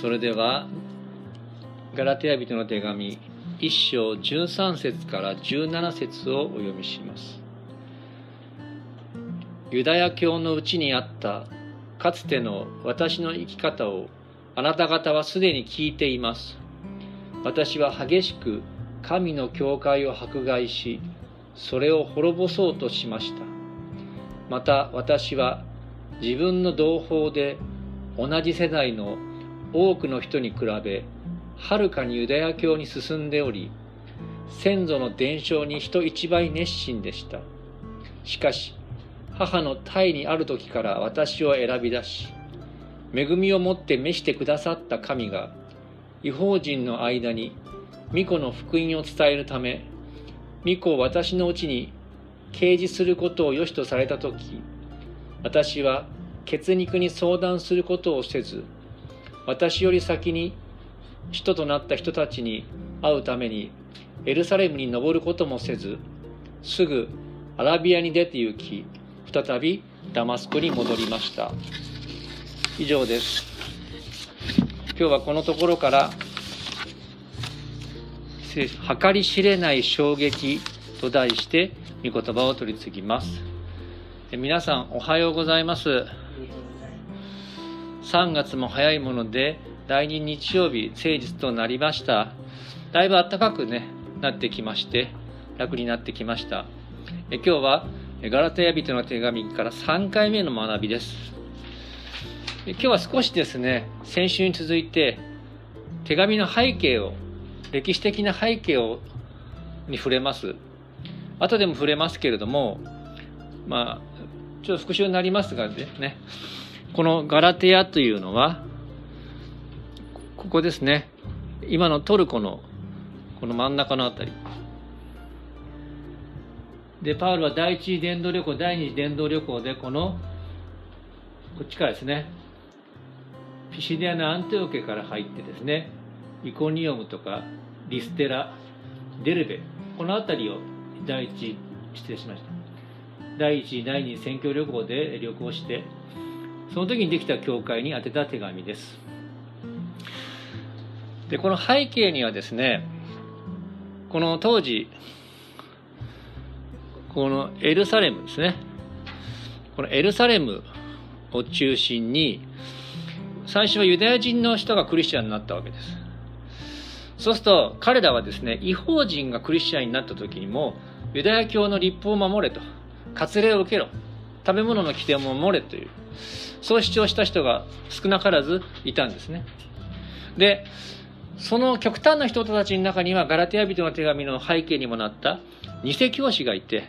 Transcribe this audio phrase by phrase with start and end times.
[0.00, 0.66] それでは
[1.94, 3.18] ガラテヤ人の手紙
[3.60, 7.40] 1章13節から17節をお読みします。
[9.70, 11.46] ユダヤ教のうちにあった
[11.98, 14.08] かつての私の生き方を
[14.54, 16.58] あなた方はすでに聞いています。
[17.42, 18.60] 私は激しく
[19.00, 21.00] 神の教会を迫害し
[21.54, 23.42] それを滅ぼそうとしました。
[24.50, 25.64] また私は
[26.20, 27.56] 自分の同胞で
[28.18, 29.16] 同じ世代の
[29.72, 31.04] 多くの人に比べ
[31.56, 33.70] はるかにユダヤ教に進んでおり
[34.50, 37.40] 先祖の伝承に人一倍熱心でした。
[38.26, 38.74] しかし
[39.34, 42.28] 母の胎にある時から私を選び出し
[43.14, 45.54] 恵みをもって召してくださった神が
[46.24, 47.54] 違法人の間に
[48.12, 49.84] 御子の福音を伝えるため
[50.64, 51.92] 御子を私のうちに
[52.50, 54.60] 掲示することを良しとされた時
[55.44, 56.06] 私は
[56.46, 58.64] 血肉に相談することをせず
[59.46, 60.54] 私より先に
[61.32, 62.64] 使徒となった人たちに
[63.02, 63.70] 会うために
[64.24, 65.98] エルサレムに登ることもせず
[66.62, 67.08] すぐ
[67.56, 68.84] アラビアに出て行き
[69.32, 71.52] 再びダマスコに戻りました。
[72.78, 73.44] 以上です。
[74.98, 76.10] 今日はこのところから
[78.54, 80.60] 計り知れない衝撃
[81.00, 81.72] と題して
[82.04, 83.42] 御言葉を取り次ぎます。
[84.32, 86.06] 皆さんおはようございます。
[88.06, 92.28] 3月も早いもので第2日曜日誠実となりました。
[92.92, 93.84] だいぶ暖かくね
[94.20, 95.08] なってきまして
[95.58, 96.66] 楽になってきました。
[97.32, 97.88] え今日は
[98.22, 101.16] ガラテヤ人の手紙から3回目の学びです。
[102.64, 105.18] 今日は少しですね先週に続いて
[106.04, 107.12] 手紙の背景を
[107.72, 109.00] 歴史的な背景を
[109.88, 110.54] に触れます。
[111.40, 112.78] 後でも触れますけれども
[113.66, 116.16] まあちょっと復習になりますがね
[116.96, 118.64] このガラテヤというのは
[120.38, 121.10] ここですね。
[121.68, 122.60] 今のトルコの
[123.38, 124.32] この真ん中のあたり。
[127.02, 130.18] でパウルは第一次伝道旅行第二次伝道旅行でこの
[131.58, 132.30] こっちからですね。
[133.72, 135.90] ピシディアのアンテオケから入ってですね
[136.44, 137.42] イコニオムとか
[137.90, 138.54] リステラ
[139.22, 139.60] デルベ。
[139.98, 140.56] この辺りを
[141.06, 141.58] 第一
[141.92, 142.48] 失礼しました。
[143.36, 145.84] 第一第二選挙旅行で旅行して
[146.72, 148.98] その時にできた教会に宛てた手紙です。
[151.30, 152.86] でこの背景にはですね
[154.10, 154.88] この当時
[157.12, 158.56] このエルサレムですね。
[159.74, 160.62] このエルサレム
[161.32, 162.46] を中心に
[163.46, 165.96] 最初はユダヤ人の人がクリスチャンになったわけです。
[167.18, 170.74] そうすると彼らはですね違法人がクリスチャンになった時にも
[171.14, 172.60] ユダヤ教の立法を守れと。
[173.14, 173.88] 割礼を受けろ。
[174.46, 175.88] 食べ物の規定を守れという。
[176.66, 179.44] そう主張した人が少なからずいたんですね。
[180.36, 180.64] で
[181.38, 185.38] その極端な人たちの中にはガラテヤ人の手紙の背景にもなった
[185.84, 186.88] 偽教師がいて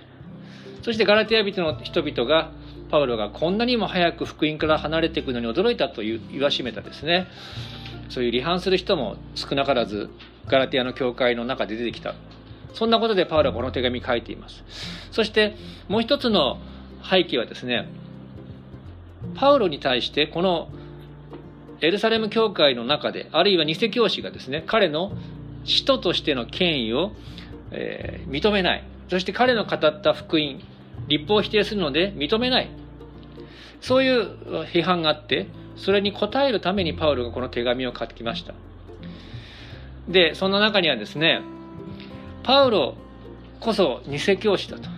[0.82, 2.50] そしてガラテヤ人の人々が
[2.90, 7.28] パウロがこんなにも早く福音から離れていくのに驚いたと言わしめたですね。
[8.10, 10.10] そういう離反する人も少なからず
[10.48, 12.16] ガラテヤの教会の中で出てきた。
[12.74, 14.64] そんなことでパウロはこの手紙書いています。
[15.12, 15.56] そして
[15.88, 16.58] もう一つの
[17.08, 17.88] 背景はですね
[19.36, 20.70] パウロに対してこの
[21.82, 25.12] エルサレム教会の中であるいは偽教師がですね彼の
[25.64, 27.12] 使徒としての権威を、
[27.72, 28.84] えー、認めない。
[29.10, 30.60] そして彼の語った福音
[31.08, 32.70] 立法を否定するので認めない。
[33.80, 38.54] そういう批判があってそれに応えるためにパウロがこの手紙を書きました。
[40.08, 41.42] でそんな中にはですね
[42.44, 42.96] パウロ
[43.60, 44.97] こそ偽教師だと。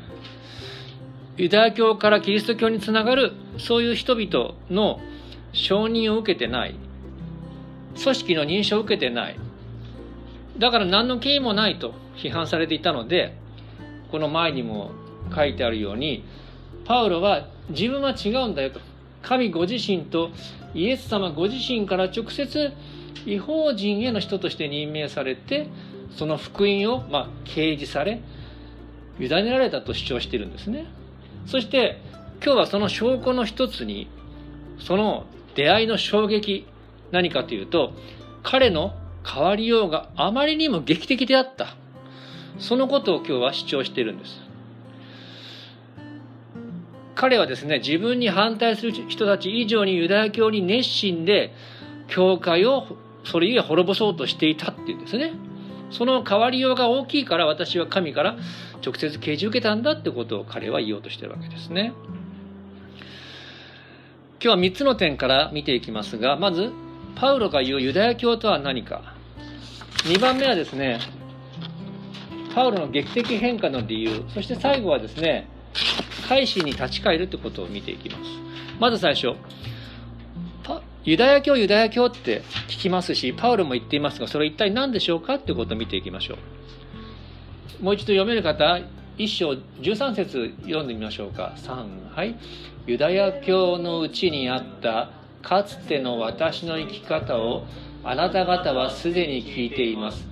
[1.40, 5.00] ユダヤ教からキリスト教につながるそういう人々の
[5.54, 6.76] 承認を受けてない。
[8.04, 9.40] 組織の認証を受けてない。
[10.58, 13.38] だから何の経緯もないと批判されていたので
[14.12, 14.92] この前にも
[15.34, 16.26] 書いてあるように
[16.84, 18.82] パウロは自分は違うんだよと。
[19.22, 20.32] 神ご自身と
[20.74, 22.74] イエス様ご自身から直接
[23.26, 25.70] 違法人への人として任命されて
[26.18, 28.22] その福音をまあ掲示され
[29.22, 30.99] 委ねられたと主張してるんですね。
[31.46, 32.02] そして
[32.44, 34.08] 今日はその証拠の一つに
[34.80, 35.26] その
[35.56, 36.66] 出会いの衝撃
[37.12, 37.94] 何かというと
[38.44, 38.94] 彼の
[39.26, 41.76] 変わりようがあまりにも劇的であった。
[42.60, 44.42] そのことを今日は主張しているんです。
[47.16, 51.54] 彼はですね自分に反対する人たち以上にユダヤ教に熱心で
[52.08, 52.86] 教会を
[53.26, 55.34] それゆえ滅ぼそうとしていたっていうんですね。
[55.92, 58.38] その変わりようが大きいから私は神から
[58.86, 61.94] 直接啓示受けたんだってことを彼は言おうとしてるわけですね。
[64.42, 66.72] 今日は3つの点から見ていきますがまず
[67.16, 69.16] パウロが言うユダヤ教とは何か。
[70.06, 71.00] 2番目はですね
[72.56, 74.24] パウロの劇的変化の理由。
[74.34, 75.48] そして最後はですね
[76.28, 78.22] 改心に立ち返るということを見ていきます。
[78.80, 79.36] まず最初
[81.06, 86.38] ユダヤ教ユダヤ教って聞きますしパウロも言っていますがそれ一体何でしょうかということを見ていきましょ
[87.82, 87.84] う。
[87.84, 88.80] もう一度読める方
[89.18, 91.54] 一章13節読んでみましょうか。
[91.58, 92.36] 3はい。
[92.86, 95.12] ユダヤ教のうちにあった
[95.42, 97.66] かつての私の生き方を
[98.04, 100.28] あなた方はすでに聞いています。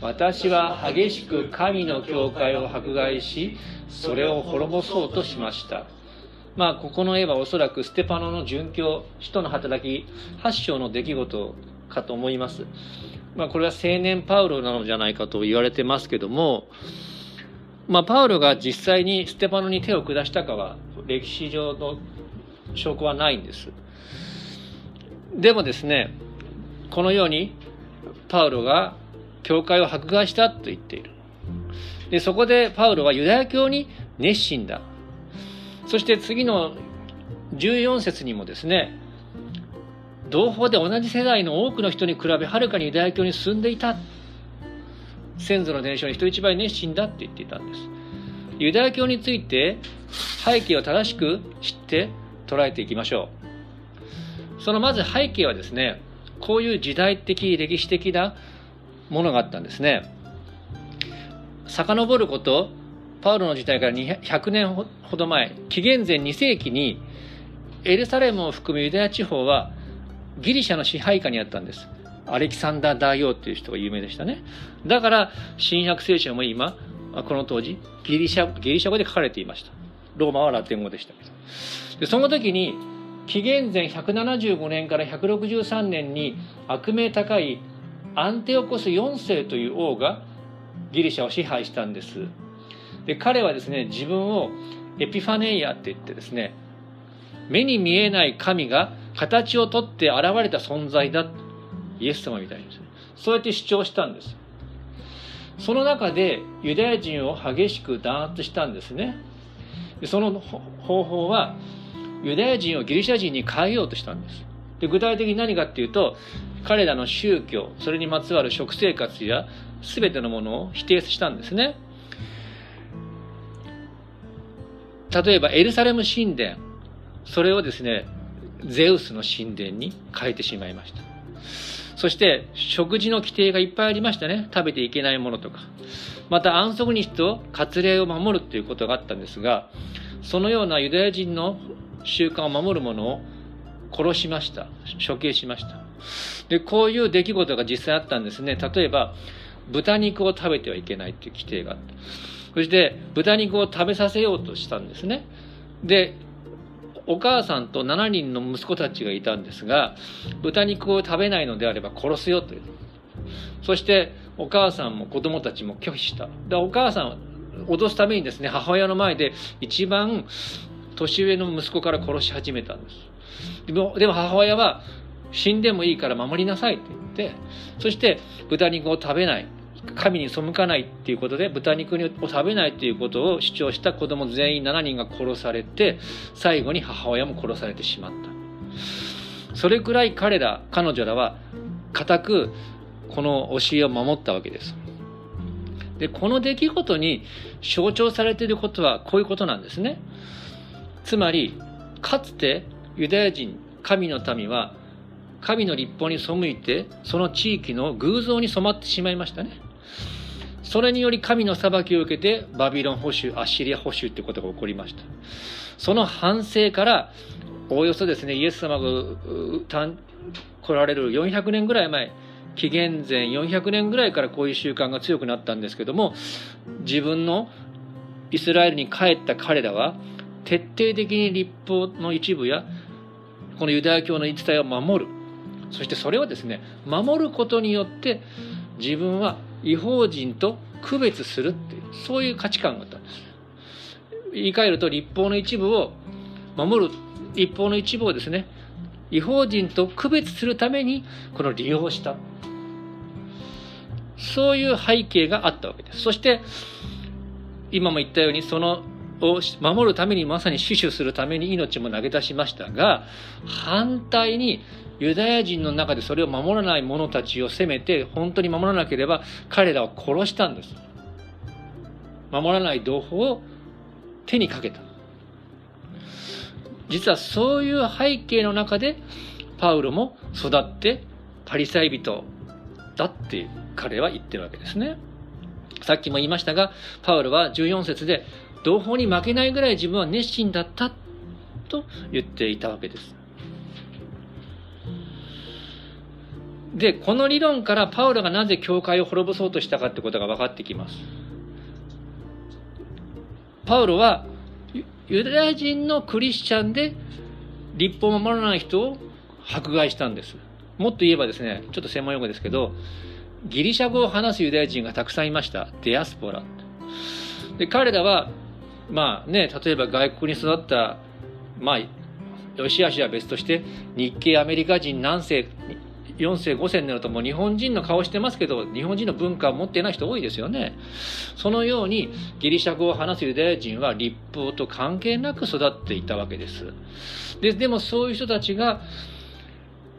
[0.00, 3.56] 私は激しく神の教会を迫害し
[3.88, 5.86] それを滅ぼそうとしました。
[6.56, 10.06] まあここの絵はおそらくステパノの殉教使徒の働き
[10.42, 11.54] 8章の出来事
[11.88, 12.64] かと思います。
[13.34, 16.68] まあこれは青年パウロなのじゃないかと言われてますけども
[17.88, 21.98] まあパウロが実際にステパノに手を下したかは歴史上の
[22.74, 23.70] 証拠はないんです。
[25.36, 26.14] でもですね
[26.90, 27.56] このように
[28.28, 28.96] パウロが
[29.42, 31.10] 教会を迫害したと言っている。
[32.10, 34.80] でそこでパウロはユダヤ教に熱心だ。
[35.86, 36.74] そして次の
[37.54, 38.98] 14節にもですね
[40.30, 43.96] 同胞で同じ世代の多くの人に比べはるかにユダヤ教に進んでいた。
[45.38, 47.80] 先祖の伝承に人一倍熱心だって言っていたんです。
[48.58, 49.78] ユダヤ教について
[50.44, 52.08] 背景を正しく知って
[52.46, 53.28] 捉えていきましょ
[54.58, 54.62] う。
[54.62, 56.00] そのまず背景はですね
[56.40, 58.34] こういう時代的歴史的な
[59.10, 60.10] ものがあったんですね。
[61.66, 62.70] 遡ること
[63.24, 67.00] パウロの時代から100年ほど前紀元前2世紀に
[67.82, 69.70] エルサレムを含むユダヤ地方は
[70.38, 71.88] ギリシャの支配下にあったんです。
[72.26, 74.42] アレキサンダー大王っていう人が有名でしたね。
[74.86, 76.76] だから新約聖書も今
[77.14, 79.70] この当時ギリシャギリシャ語で書かれていました。
[80.18, 81.30] ローマはラテン語でしたけど。
[82.00, 82.74] でその時に
[83.26, 86.36] 紀元前175年から163年に
[86.68, 87.58] 悪名高い
[88.14, 90.20] アンテオコス4世という王が
[90.92, 92.43] ギリシャを支配したんです。
[93.06, 94.50] で彼はですね自分を
[94.98, 96.54] エピファネイアって言ってですね
[97.48, 101.26] 目に見えない神が形をとって現れた存在だ
[102.00, 102.84] イエス様みたいにですね
[103.16, 104.36] そうやって主張したんです。
[105.58, 109.16] その中でユダヤ人を激しく弾圧したんですね。
[110.04, 111.54] その方法は
[112.22, 114.44] ユダヤ人をギリシャ人に変えようとしたんです。
[114.80, 116.16] で具体的に何かっていうと
[116.64, 119.46] 彼らの宗教それにまつわる食生活や
[119.82, 121.76] 全てのものを否定したんですね。
[125.22, 126.56] 例えばエルサレム神殿。
[127.24, 128.06] それをですね
[128.66, 131.02] ゼウスの神殿に変えてしまいました。
[131.96, 134.48] そして食事の規定がいっぱいありましたね。
[134.52, 135.60] 食べていけないものとか。
[136.30, 139.68] また安息日と割礼を守るということがあったんですが
[140.22, 141.58] そのようなユダヤ人の
[142.04, 143.20] 習慣を守るものを
[143.92, 144.66] 殺しました。
[145.06, 145.80] 処刑しました。
[146.48, 148.56] でこういう出来事が実際あったんですね。
[148.56, 149.14] 例えば
[149.70, 151.94] 豚肉を食べてはいけないっていう規定があった。
[152.54, 155.26] そして豚肉を食べさせようとしたんですね。
[155.82, 156.14] で
[157.06, 159.94] お母さんと7人の息子たちがいたんですが
[160.42, 162.62] 豚肉を食べないのであれば殺すよという
[163.62, 166.28] そしてお母さんも子供たちも拒否した。
[166.48, 167.08] でお母さん
[167.68, 170.24] を脅すためにですね母親の前で一番
[170.96, 172.96] 年上の息子から殺し始めたんです。
[173.66, 174.82] でもでも母親は
[175.32, 177.36] 死んでもいいから守りなさいって言って
[177.80, 179.46] そして豚肉を食べない。
[179.94, 185.98] 神に背かないっていうことで豚肉を食べないっていうことを主張した子供全員7人が殺されて
[186.34, 189.56] 最後に母親も殺されてしまった。
[189.56, 191.36] それくらい彼ら彼女らは
[191.92, 192.52] 固く
[193.08, 194.74] この教えを守ったわけです。
[195.98, 197.24] でこの出来事に
[197.62, 200.00] 象徴されていることはこういうことなんですね。
[201.04, 201.58] つまり
[202.00, 202.64] かつて
[202.96, 204.74] ユダヤ人神の民は
[205.40, 209.63] 神の立法に背いてその地域の偶像に染まってしまいましたね。
[210.64, 215.02] それにより神の裁きを受けてバビロン保守アッシリア保守ということが起こりました。
[215.78, 217.12] その反省から
[217.68, 218.82] おおよそですねイエス様が
[220.62, 222.10] 来られる400年ぐらい前
[222.56, 226.14] 紀元前400年ぐらいからこういう習慣が強くなったんですけども
[226.80, 227.48] 自分の
[228.30, 229.94] イスラエルに帰った彼らは
[230.44, 232.64] 徹底的に立法の一部や
[233.58, 235.10] このユダヤ教の言い伝えを守る。
[235.70, 238.20] そしてそれをですね守ることによって
[238.78, 243.14] 自分は違法人と区別するっていうそういう価値観があったんです。
[244.32, 245.92] 言い換えると立法の一部を
[246.56, 246.94] 守る
[247.34, 248.46] 立法の一部をですね
[249.10, 251.04] 違法人と区別するために
[251.34, 252.16] この利用した。
[254.16, 256.00] そういう背景があったわけです。
[256.00, 256.40] そして
[257.70, 258.82] 今も言ったようにその
[259.20, 263.04] を守るためにまさに死守するために命も投げ出しましたが
[263.46, 264.60] 反対に
[264.98, 270.74] ユダヤ人の中でそれを守らない者たちを責めて本当に守らなければ彼らを殺したんです。
[272.30, 273.42] 守らない同胞を
[274.26, 274.80] 手にかけた。
[276.88, 278.96] 実はそういう背景の中で
[279.58, 281.04] パウロも育って
[281.44, 282.24] パリサイ人
[282.96, 284.98] だって彼は言ってるわけですね。
[285.82, 286.72] さっきも言いましたが
[287.02, 288.24] パウロは14節で
[288.64, 290.90] 同胞に負けないぐらい自分は熱心だった
[291.68, 293.23] と言っていたわけです。
[296.74, 300.96] でこの理論からパウロがなぜ教会を滅ぼそうとしたかってことが分かってきます。
[303.64, 304.26] パウロは
[305.08, 306.94] ユダヤ人のクリスチャンで
[307.76, 308.96] 立法を守らない人を
[309.48, 310.36] 迫害したんです。
[310.78, 312.72] もっと言えばですねちょっと専門用語ですけど
[313.46, 315.68] ギリシャ語を話すユダヤ人がたくさんいました。
[315.82, 316.42] デアスポラ。
[317.58, 318.30] で彼らは
[318.90, 320.98] まあね例えば外国に育った
[321.60, 321.78] まあ
[322.56, 323.62] 良し悪しは別として
[323.96, 325.46] 日系アメリカ人何世
[326.18, 330.76] 4世5世になるともう日本人の顔してますけど日本人の文化を持っていない人多いですよね。
[331.36, 336.72] そのようにギリシャ語を話すユダヤ人は立法と関係なく育っていたわけです。
[337.40, 338.80] ででもそういう人たちが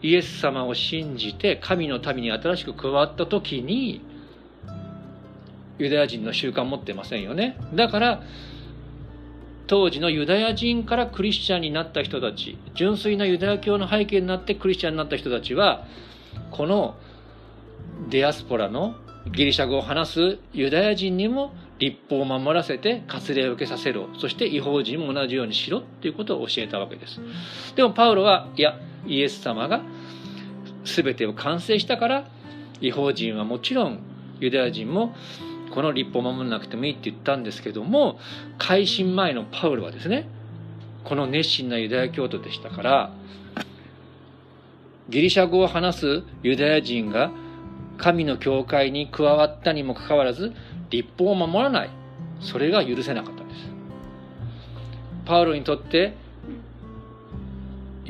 [0.01, 4.01] イエス様を信じて神の民に新しく加わった時に
[5.77, 7.57] ユダヤ人の習慣持ってませんよね。
[7.73, 8.23] だから
[9.67, 15.85] 当時のユダヤ人からクリスチャンになった人たち純粋なユダヤ教の背景になってクリスチャンになった人たちは
[16.51, 16.95] この
[18.09, 18.95] デアスポラの
[19.31, 24.07] ギリシャ語を話すユダヤ人にも立法を守らせて割礼を受けさせろ。
[24.17, 27.19] そして違法人も同じようにしろっていうことを教えたわけです。
[27.75, 29.81] でもパウロはいやイエス様が
[30.85, 32.27] 全てを完成したから
[32.81, 33.99] 違法人はもちろん
[34.39, 35.15] ユダヤ人も
[35.75, 38.17] この立法を守らなくてもいいって言ったんですけども
[38.57, 40.27] 改心前のパウロはですね
[41.03, 43.13] この熱心なユダヤ教徒でしたから
[45.09, 47.31] ギリシャ語を話すユダヤ人が
[47.97, 50.53] 神の教会に加わったにもかかわらず
[50.89, 51.89] 立法を守らない。
[52.41, 53.69] それが許せなかったんです。
[55.25, 56.15] パウロにとって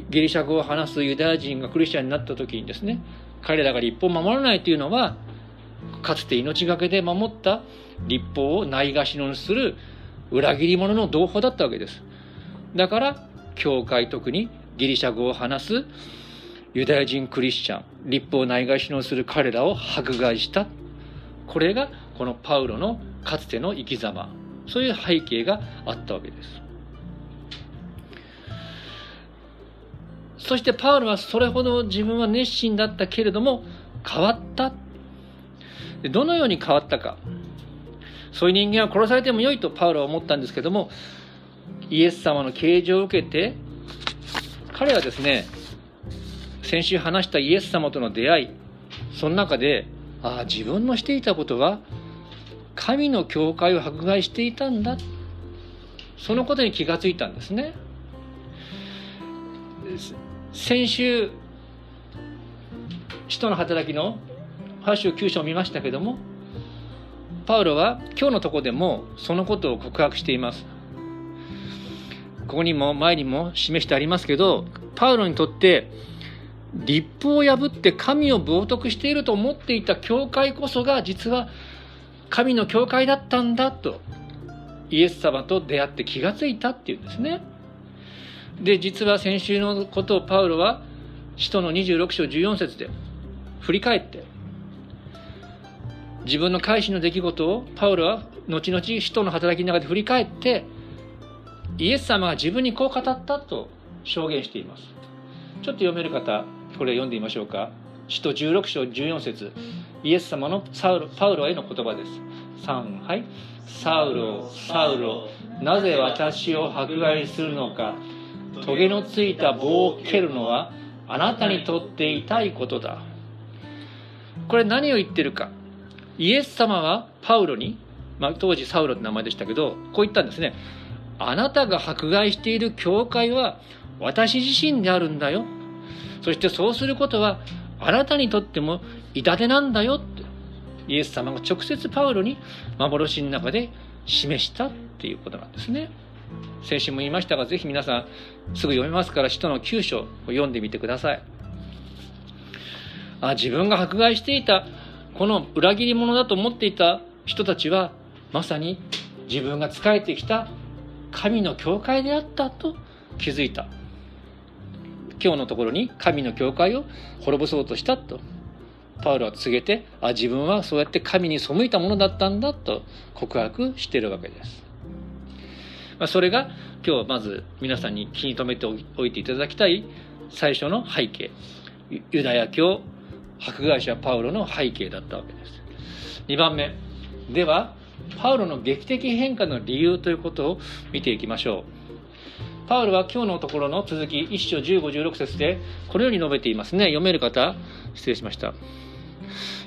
[0.10, 3.00] ギリシャ語を話すユダヤ人がクリスチャンになった時にですね
[3.42, 5.16] 彼らが立法を守らないというのは
[6.06, 7.62] かつて命がけで守った
[8.08, 9.76] 立法をないがしろにする
[10.30, 12.04] 裏切り者の同胞だったわけです。
[12.76, 15.86] だから教会特にギリシャ語を話す
[16.74, 20.68] ユダヤ人クリスチャン立法をないがしろにする彼らを迫害した。
[21.48, 24.30] これがこのパウロのかつての生き様。
[24.68, 26.62] そういう背景があったわけです。
[30.38, 33.64] そしてパウロはそれほど自分は熱心だったけれども
[34.08, 34.72] 変わった
[36.06, 37.18] でどのように変わったか。
[38.32, 40.90] そういう人間は殺されてもよいとパウロは思ったんですけども
[41.90, 43.56] イエス様の啓示を受けて
[44.74, 45.46] 彼はですね
[46.62, 48.50] 先週話したイエス様との出会い
[49.18, 49.88] その中で
[50.22, 51.80] ああ自分のしていたことは
[52.76, 54.98] 神の教会を迫害していたんだ。
[56.18, 57.74] そのことに気がついたんですね。
[60.52, 61.32] 先週
[63.28, 64.20] 使徒の働きの
[64.86, 66.20] 8章9章を見ましたけども
[67.48, 70.65] パウロは今日のとこでもそのことを告白しています。
[72.48, 74.65] ここにも前にも示してありますけど
[74.96, 75.89] パウロにとって
[76.74, 81.50] 立法を破って神を冒涜していると思っていた教会こそが実は
[82.30, 84.01] 神の教会だったんだと
[84.92, 87.42] イエス様と出会って気がついたっていうんですね。
[88.62, 90.82] で実は先週のことをパウロは
[91.38, 92.89] 使徒の26章14節で
[93.62, 94.35] 振り返って
[96.25, 100.65] 自分の改心の出来事をパウロは後々使徒の働きの中で振り返って
[101.77, 103.70] イエス様が自分にこう語ったと
[104.03, 104.84] 証言しています。
[105.62, 106.46] ちょっと読める方
[106.77, 107.72] これ読んでみましょうか。
[108.08, 109.51] 使徒16章14節。
[110.03, 112.67] イエス様のサウロパウロへの言葉です。
[112.67, 113.24] 3はい
[113.67, 115.27] サウロサウロ
[115.62, 117.96] なぜ私を迫害するのか。
[118.65, 120.72] トゲのついた棒を蹴るのは
[121.08, 123.00] あなたにとって痛いことだ。
[124.48, 125.50] これ何を言ってるか。
[126.18, 127.78] イエス様はパウロに、
[128.20, 130.54] まあ、当時サウロって名前でしたけどこう言ったんですね。
[131.18, 133.60] あなたが迫害している教会は
[134.00, 135.46] 私自身であるんだよ。
[136.22, 137.40] そしてそうすることは
[137.80, 138.82] あなたにとっても
[139.14, 140.26] 痛手なんだよって。
[140.88, 142.38] イエス様が直接パウロに
[142.78, 143.70] 幻の中で
[144.06, 145.90] 示したっていうことなんですね。
[146.64, 148.06] 先週も言いましたがぜひ皆さん
[148.56, 151.24] すぐ読めますから使徒の9章を読んでみてください。
[153.22, 154.66] あ自分が迫害していた
[155.18, 157.94] この裏切り者だと思っていた人たちは
[158.34, 158.82] まさに
[159.30, 160.50] 自分が仕えてきた
[161.12, 162.76] 神の教会であったと
[163.18, 163.68] 気づいた。
[165.24, 166.84] 今日のところに神の教会を
[167.22, 168.20] 滅ぼそうとしたと。
[169.02, 172.82] パウロは告げてあ自分はそうやって神に背いたものだったんだと
[173.14, 174.64] 告白しているわけです。
[175.98, 176.50] まあ、それが
[176.86, 179.86] 今日まず皆さんに気に留めておいていただきたい
[180.30, 181.32] 最初の背景。
[182.12, 182.82] ユダヤ教
[183.39, 185.62] 迫害者パウロの背景だったわけです。
[186.27, 186.75] 2番目
[187.30, 187.75] では
[188.18, 190.60] パウロの劇的変化の理由ということを
[190.92, 191.65] 見ていきましょ
[192.63, 192.68] う。
[192.68, 196.86] パウロは今日のところの続き1章15、16節でこのように述べていますね。
[196.86, 197.56] 読める方
[197.94, 198.54] 失礼しました。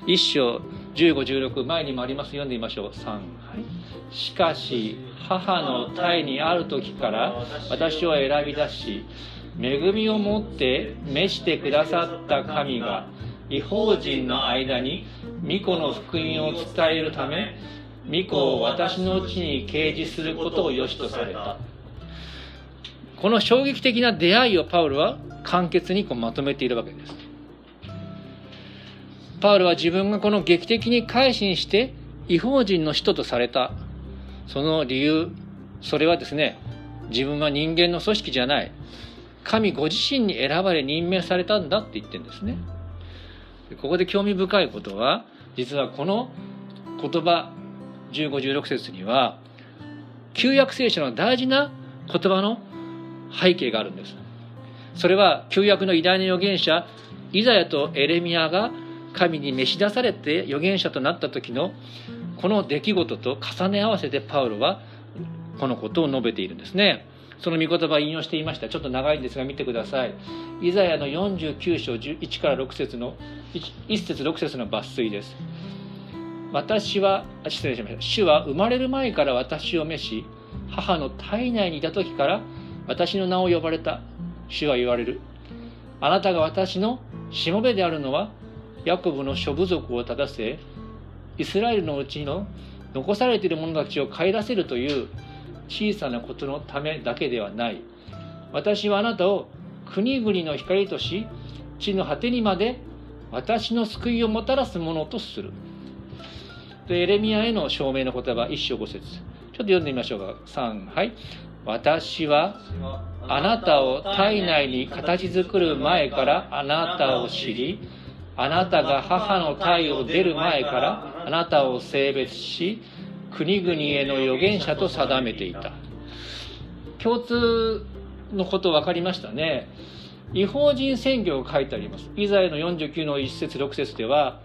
[0.07, 0.63] 1章
[0.95, 2.91] 15、16前にもあります読んでみましょう。
[2.91, 4.97] 3、はい、しかし
[5.29, 9.05] 母の胎にある時から私を選び出し
[9.61, 13.07] 恵みを持って召してくださった神が
[13.51, 15.07] 違法人の間に
[15.43, 17.57] 御子の福音を伝えるため
[18.11, 21.57] 御子を私のうちに掲示することを良しとされた。
[23.17, 27.15] この衝撃的な出会いをパウルは簡潔にこうまとめているわけです。
[29.41, 31.93] パウルは自分がこの劇的に改心して
[32.29, 33.73] 違法人の人とされた。
[34.47, 35.31] その理由
[35.83, 36.59] それはですね
[37.11, 38.73] 自分は人間の組織じゃない。
[39.45, 42.57] 神ご自身に選ばれ任命されたんだって言ってるんですね。
[43.77, 45.25] ここで興味深いことは
[45.57, 46.31] 実はこの
[47.01, 47.53] 言葉
[48.13, 49.39] 1516節には
[50.35, 51.71] 旧約聖書の大事な
[52.07, 52.59] 言葉の
[53.41, 54.15] 背景があるんです。
[54.95, 56.87] それは旧約の偉大な預言者
[57.33, 58.71] イザヤとエレミアが
[59.13, 61.73] 神に召し出されて預言者となった時の
[62.41, 64.81] この出来事と重ね合わせてパウロは
[65.59, 67.07] このことを述べているんですね。
[67.41, 68.69] その御言葉を引用していました。
[68.69, 70.15] ちょっと長いんですが見てください。
[70.61, 73.15] イザヤの49章1から6節の
[73.55, 75.37] 1, 1節6節の抜粋です。
[76.53, 78.03] 私は失礼しました。
[78.03, 80.25] 主は生まれる前から私を召し
[80.71, 82.41] 母の体内にいた時から
[82.87, 84.01] 私の名を呼ばれた。
[84.49, 85.21] 主は言われる。
[86.01, 88.31] あなたが私のしもべであるのは
[88.85, 90.59] ヤコブの諸部族を正せ
[91.37, 92.47] イスラエルのうちの
[92.95, 95.09] 残されている者たちを帰らせるという
[95.69, 97.83] 小さなことのためだけではない。
[98.53, 99.49] 私はあなたを
[99.87, 101.27] 国々の光とし
[101.79, 102.81] 地の果てにまで
[103.31, 105.53] 私の救いをもたらすものとする。
[106.89, 109.01] でエレミアへの証明の言葉一章五節。
[109.01, 109.21] ちょっ
[109.53, 110.35] と読んでみましょうか。
[110.47, 111.13] 3はい。
[111.65, 112.61] 私は
[113.29, 117.79] あなたを体内に形作る前からあなたを知り
[118.37, 122.81] あなたが母の体を出る前からあなたを性別し
[123.37, 125.73] 国々への預言者と定めていた。
[126.99, 127.85] 共通
[128.33, 129.69] のこと分かりましたね。
[130.33, 132.11] 違法人宣言が書いてあります。
[132.17, 134.41] イザヤの49の1節6節では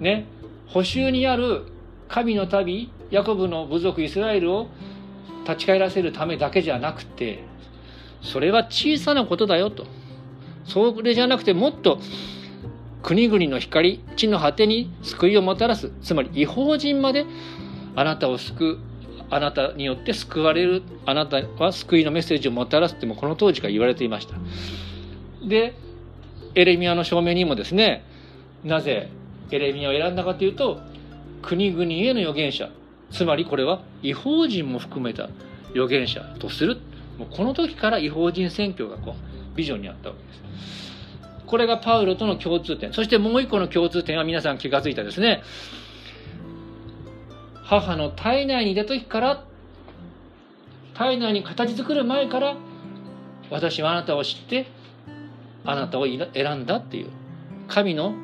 [0.00, 0.26] ね
[0.66, 1.66] 補修にある
[2.08, 4.68] 神の民ヤコブの部族イスラエルを
[5.44, 7.44] 立ち返らせるためだけじゃなくて
[8.20, 9.86] それは小さなことだよと。
[10.64, 12.00] それじゃなくてもっと
[13.04, 15.92] 国々の光地の果てに救いをもたらす。
[16.02, 17.24] つまり違法人まで
[17.96, 18.78] あなたを救う
[19.28, 24.36] あなたによって救われるあなたは救いのメッセージをもたらすってもこの当時から言われていました。
[25.44, 25.74] で
[26.54, 28.04] エレミアの証明にもですね
[28.64, 29.08] なぜ
[29.50, 30.80] エレミアを選んだかというと
[31.42, 32.70] 国々への預言者
[33.10, 35.28] つまりこれは違法人も含めた
[35.70, 36.78] 預言者とする
[37.18, 40.42] もうこの時から違法人選挙がこうビジョンにあったわけです。
[41.46, 45.42] これがパウロとの共通点そしてもう一個の共通点は皆さん気が付いたですね。
[47.68, 49.44] 母の体内にいた時から
[50.94, 52.56] 体内に形作る前から
[53.50, 54.66] 私はあなたを知って
[55.64, 57.10] あなたを選んだっていう
[57.66, 58.14] 神の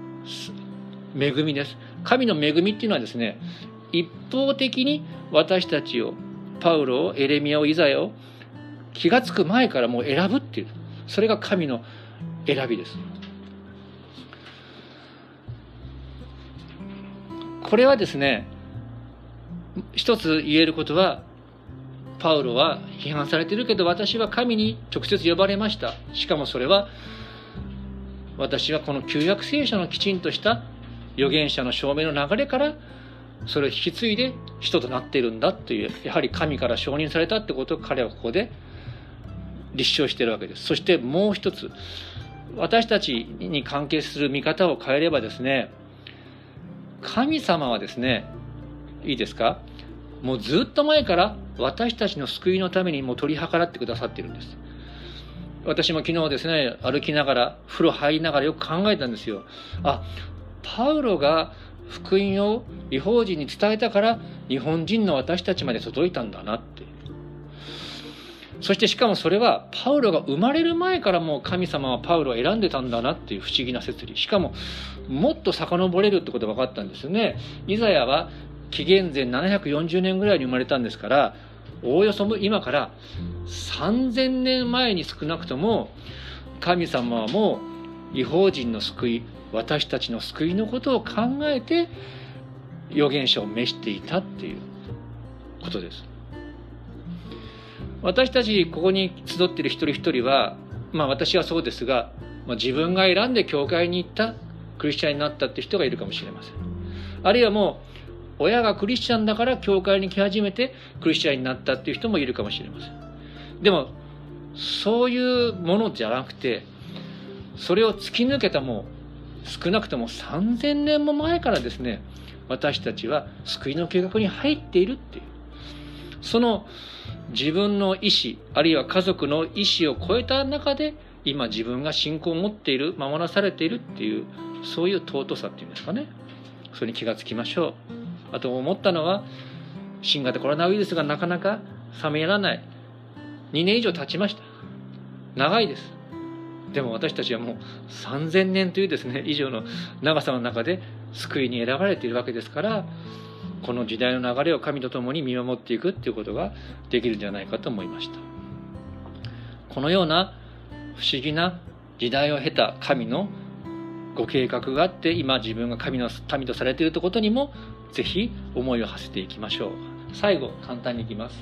[1.19, 1.77] 恵みです。
[2.05, 3.39] 神の恵みっていうのはですね
[3.91, 6.15] 一方的に私たちを
[6.61, 8.13] パウロをエレミアをイザヤを
[8.95, 10.69] 気が付く前からもう選ぶっていう
[11.09, 11.83] それが神の
[12.47, 12.97] 選びです。
[17.65, 18.47] これはですね
[19.93, 21.23] 一つ言えることは
[22.19, 25.95] パウロは批判されてるけど私は神に直接呼ばれました。
[26.13, 26.89] しかもそれは
[28.39, 30.63] 私はこの旧約聖書のきちんとした
[31.17, 32.75] 預言者の証明の流れから
[33.47, 38.51] それを引き継いで人となっているんだというやはり神から承認されたってことを彼はここで
[39.75, 40.65] 立証しているわけです。
[40.65, 41.71] そしてもう一つ
[42.57, 45.73] 私たちに関係する見方を変えればですね
[47.01, 48.27] 神様はですね
[49.05, 49.59] いいですか？
[50.23, 54.57] もうずっと前から私たちの救いのためにもう取り計らってくださってるんです。
[55.65, 59.43] 私も昨日ですね歩きながら風呂入りながらよく考えたんですよ。
[59.85, 60.03] あ
[60.63, 61.53] パウロが
[61.89, 66.83] 福音を違法人に伝えたから日本人の私たちまで届いたんだなって。
[68.61, 74.17] そしてしかもそれはパウロが生まれる前からもう神様はパウロを選んでたんだなっていう不思議な説理。
[74.17, 74.55] しかも
[75.09, 77.37] もっと遡れるってことが分かったんですよね。
[77.67, 78.31] イザヤは
[78.73, 81.35] 紀元前740年ぐらいに生まれたんですから
[81.85, 82.91] おおよそ今から
[83.47, 85.91] 3000年前に少なくとも
[86.61, 87.61] 神様はも
[88.15, 91.89] う違法人の救い私たちの救いのことを考えて
[92.91, 94.59] 預言者を召していたっていう
[95.63, 96.05] ことです。
[98.03, 100.57] 私たちここに集っている一人一人は
[100.93, 102.13] まあ私はそうですが、
[102.47, 104.35] まあ、自分が選んで教会に行った
[104.79, 106.53] クリスチャンになったって人がいるかもしれません。
[107.23, 107.92] あるいはもう
[108.43, 113.63] 親がクリスチャンだから教会に来始めてクリスチャンになったっていう人もいるかもしれません。
[113.63, 113.89] でも
[114.55, 116.65] そういうものじゃなくて
[117.57, 118.85] それを突き抜けたも
[119.45, 122.03] う少なくとも3000年も前からですね
[122.49, 125.25] 私たちは救いの計画に入っているっていう。
[126.21, 126.67] その
[127.31, 134.25] 自分の意思あるいは家族の意思を超えた中で今自分が信仰を持っている守らされているっていう
[134.65, 136.07] そういう尊さっていうんですかね。
[136.75, 138.02] それに気がつきましょう。
[138.33, 139.25] あと思ったのは
[140.03, 141.61] 新型コロナウイルスがなかなか
[142.03, 142.65] 冷めやらない。
[143.53, 144.43] 2年以上経ちました。
[145.37, 145.93] 長いです。
[146.73, 147.57] でも私たちはもう
[147.91, 149.63] 3000年というですね以上の
[150.01, 150.81] 長さの中で
[151.13, 152.87] 救いに選ばれているわけですから
[153.67, 156.53] この時代の流れを神と共に見守っていくっていうことが
[156.91, 158.15] できるんじゃないかと思いました。
[159.69, 160.35] このような
[160.97, 161.61] 不思議な
[161.99, 163.29] 時代を経た神の
[164.15, 167.53] ご計画があって今自分が神の民とされているということにも
[167.93, 169.71] ぜひ思いを馳せていきましょう。
[170.15, 171.37] 最後簡単にいきます。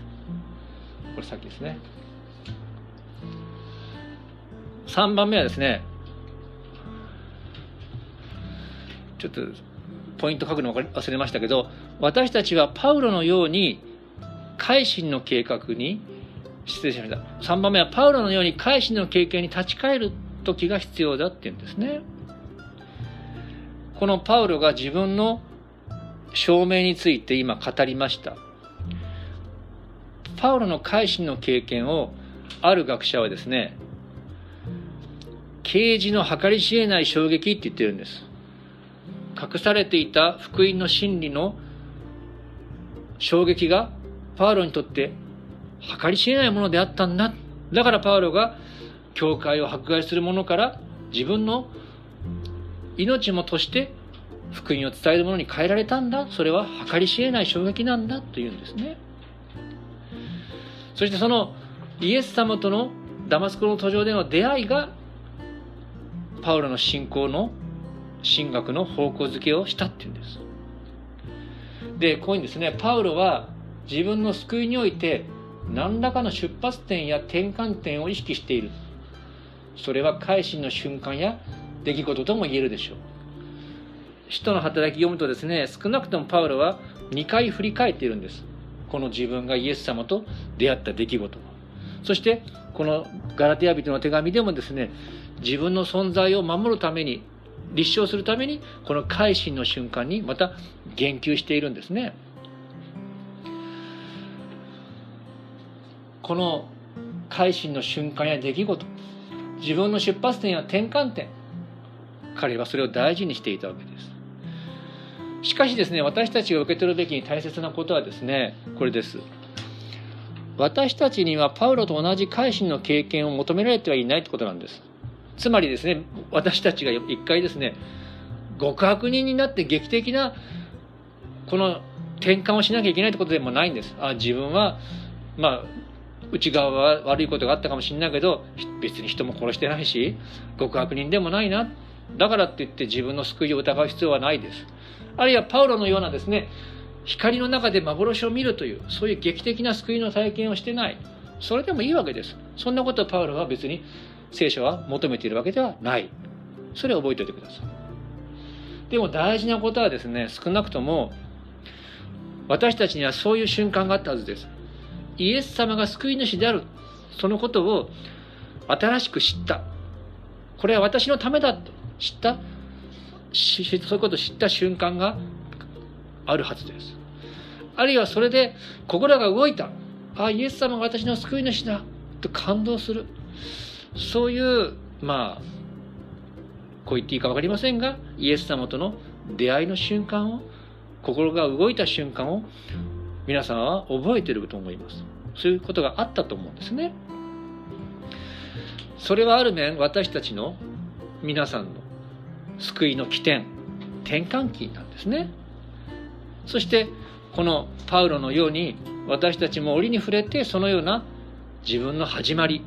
[1.14, 1.78] これさっきですね。
[4.86, 5.82] 3番目はですね
[9.18, 9.40] ちょっと
[10.18, 11.68] ポイント書くの忘れましたけど
[12.00, 13.80] 私たちはパウロのように
[14.58, 16.00] 改心の計画に
[16.66, 17.18] 失礼しました。
[17.42, 20.12] 3番目はパウロのように改心の経験に立ち返る
[20.44, 22.00] 時が必要だっていうんですね。
[23.98, 25.40] このパウロが自分の
[26.33, 28.37] 証明について今語りました。
[30.37, 32.12] パウロの改心の経験を
[32.62, 33.77] ある学者はですね
[35.62, 38.25] 啓示の計り知れない衝撃って言ってるんです。
[39.40, 41.55] 隠されていた福音の真理の
[43.19, 43.90] 衝撃が
[44.37, 45.12] パウロにとって
[46.03, 47.33] 計り知れないものであったんだ。
[47.73, 48.57] だからパウロが
[49.14, 50.81] 教会を迫害する者から
[51.12, 51.69] 自分の
[52.97, 53.93] 命もとして
[54.52, 56.26] 福音を伝えるものに変えられたんだ。
[56.30, 58.98] それは計り知れない衝撃なんだというんですね。
[60.94, 61.54] そしてその
[62.00, 62.90] イエス様との
[63.28, 64.90] ダマスコの途上での出会いが
[66.42, 67.50] パウロの信仰の
[68.22, 70.40] 神学の方向づけをしたっていうんです。
[71.98, 72.74] でこういうにですね。
[72.78, 73.48] パウロは
[73.90, 75.24] 自分の救いにおいて
[75.72, 78.70] 何らかの出発点や転換点を意識している。
[79.76, 81.38] それは改心の瞬間や
[81.84, 82.96] 出来事とも言えるでしょう。
[84.31, 86.79] 使徒の働き読むとですね少なくともパウロは
[87.11, 88.45] 2回振り返っているんです。
[88.88, 90.25] この自分がイエス様と
[90.57, 91.38] 出会った出来事。
[92.05, 94.90] そしてこのガラテヤ人の手紙でもですね
[95.43, 97.23] 自分の存在を守るために
[97.73, 100.53] 立証するためにこの改心の瞬間にまた
[100.97, 102.14] 言及しているんですね。
[106.23, 106.69] この
[107.29, 108.87] 改心の瞬間や出来事。
[109.61, 111.29] 自分の出発点や転換点。
[112.37, 114.10] 彼はそれを大事にしていたわけです。
[115.42, 119.18] しかしですね私たちが受け取るべき大切なことはですねこれです。
[120.57, 124.83] 私たちにはパウロと同じ改心の経験を求められてはいないってことなんです。
[125.38, 127.74] つまりですね私たちが一回ですね
[128.61, 130.35] 極悪人になって劇的な
[131.48, 131.81] この
[132.18, 133.94] 転換をしなきゃいけないってことでもないんです。
[133.98, 134.79] あ自分は
[135.38, 135.64] まあ
[136.31, 138.44] 内側は悪いことがあったかもしれないけど
[138.83, 140.16] 別に人も殺してないし
[140.59, 141.70] 極悪人でもないな。
[142.18, 144.66] だからって言って自分の救いを疑う必要はないです。
[145.20, 146.48] あるいはパウロのようなですね
[147.04, 150.96] 光の中で幻を見るというそういう劇的な救いの体験をしてない。
[151.40, 152.37] それでもいいわけです。
[152.56, 153.85] そんなことをパウロは別に
[154.33, 156.09] 聖書は求めているわけではない。
[156.74, 158.90] それを覚えておいてください。
[158.90, 161.12] でも大事なことはですね少なくとも
[162.48, 164.48] 私たちにはそういう瞬間があったはずです。
[165.18, 166.62] イエス様が救い主である。
[167.20, 167.90] そのことを
[168.68, 169.64] 新しく知った。
[170.56, 172.38] これは私のためだと知った。
[173.33, 175.16] そういうことを知った瞬間が
[176.27, 176.97] あるはずです。
[177.77, 178.55] あるいはそれで
[178.87, 179.71] 心が動いた。
[180.16, 181.83] あイエス様が私の救い主だ。
[182.21, 183.07] と感動する。
[183.97, 185.43] そういうまあ
[186.85, 188.95] こう言っていいか分かりませんがイエス様との
[189.37, 190.43] 出会いの瞬間を
[191.03, 192.43] 心が動いた瞬間を
[193.27, 195.05] 皆さんは覚えてると思います。
[195.37, 196.93] そういうことがあったと思うんですね。
[198.99, 200.57] それはある面私たちの
[201.23, 201.81] 皆さんの
[202.61, 203.46] 救いの起点
[204.05, 205.31] 転換期なんですね。
[206.46, 206.88] そして
[207.35, 211.05] このパウロのように私たちも折に触れてそのような
[211.66, 212.62] 自分の始まり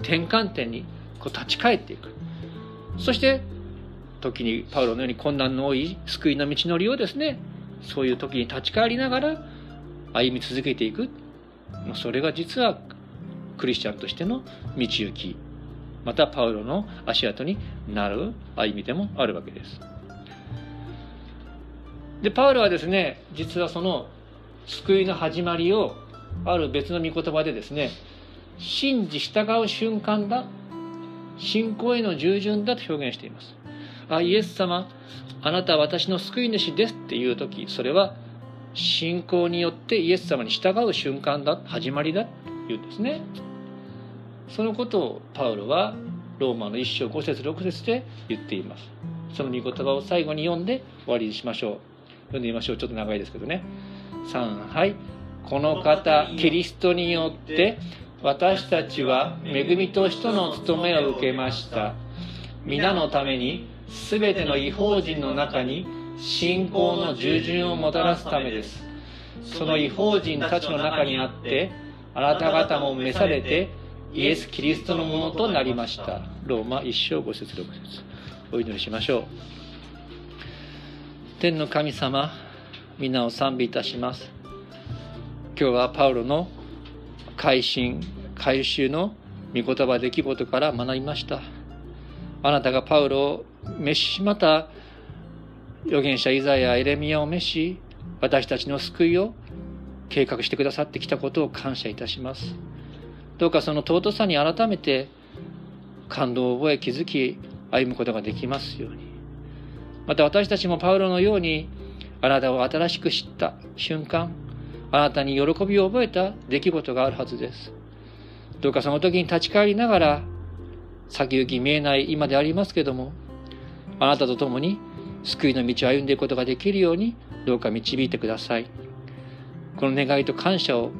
[0.00, 0.84] 転換点に
[1.20, 2.14] こう立ち返っていく。
[2.98, 3.42] そして
[4.20, 7.38] 時にパウロのように困難の多い救いの道のりをですね
[7.82, 9.42] そういう時に立ち返りながら
[10.12, 11.08] 歩み続けていく。
[11.94, 12.78] それが実は
[13.58, 14.42] クリスチャンとしての
[14.76, 15.36] 道行き。
[16.08, 19.78] またパウロの足跡になる歩みでもあるわけです。
[22.22, 24.06] でパウロはですね実はその
[24.64, 25.96] 救いの始まりを
[26.46, 27.90] ある別の御言葉でですね
[28.56, 30.46] 信じ従う瞬間だ
[31.36, 33.54] 信仰への従順だと表現しています
[34.08, 34.88] あイエス様
[35.42, 38.14] あなたは私の救い主ですっていう時それは
[38.72, 42.24] 信仰によってイエス様に従う瞬間だ始まりだ
[42.66, 43.20] というんですね
[44.48, 45.94] そのことをパウロは
[46.38, 48.82] ローマの一章5節6節で言っています。
[49.34, 51.78] その御言葉を最後に読んで終わりにしましょう。
[52.26, 52.76] 読んでみましょう。
[52.76, 53.62] ちょっと長いですけどね。
[54.32, 54.94] 3はい
[55.44, 57.78] この方キリストによって
[58.22, 61.94] 私たちは恵みと使徒の務めを受けました。
[62.64, 63.66] 皆のために
[64.10, 65.86] 全ての違法人の中に
[66.18, 68.84] 信仰の従順をもたらすためです。
[69.44, 71.70] その違法人たちの中にあって
[72.14, 73.70] あなた方も召されて
[74.14, 76.22] イエス・キリストのものとなりました。
[76.46, 78.02] ローマ1章5節6節。
[78.50, 79.24] お祈りしましょう。
[81.40, 82.30] 天の神様
[82.98, 84.30] 皆を賛美いたします。
[85.60, 86.48] 今日はパウロの
[87.36, 88.00] 改心
[88.34, 89.14] 改修の
[89.54, 91.42] 御言葉出来事から学びました。
[92.42, 93.44] あなたがパウロを
[93.78, 94.68] 召しまた
[95.84, 97.80] 預言者イザヤエレミアを召し
[98.20, 99.34] 私たちの救いを
[100.08, 102.54] 計画してくださってきたことを感謝いたします。
[103.38, 105.08] どうかその尊さに改めて
[106.08, 107.38] 感動を覚え気づき
[107.70, 109.08] 歩むことができますように。
[110.06, 111.68] また私たちもパウロのように
[112.20, 114.32] あなたを新しく知った瞬間
[114.90, 117.72] あなたに喜びを覚えた出来事があるはずです。
[118.60, 120.22] どうかその時に立ち返りながら
[121.08, 123.12] 先行き見えない今でありますけども
[124.00, 124.78] あなたと共に
[125.22, 128.66] 救いの道を歩んでいくことができるようにどうか導いてください。
[129.76, 130.90] この願いと感謝を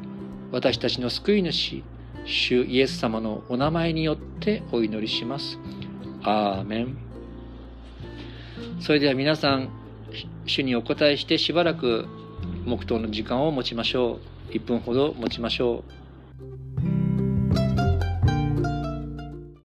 [0.52, 1.82] 私たちの救い主
[2.28, 5.58] 主イエス様のお名前によってお祈りします。
[6.22, 6.98] アーメン。
[8.80, 9.70] それでは皆さん
[10.44, 12.06] 主にお答えしてしばらく
[12.66, 14.18] 黙祷の時間を持ちましょ
[14.50, 14.52] う。
[14.52, 15.97] 1分ほど持ちましょう。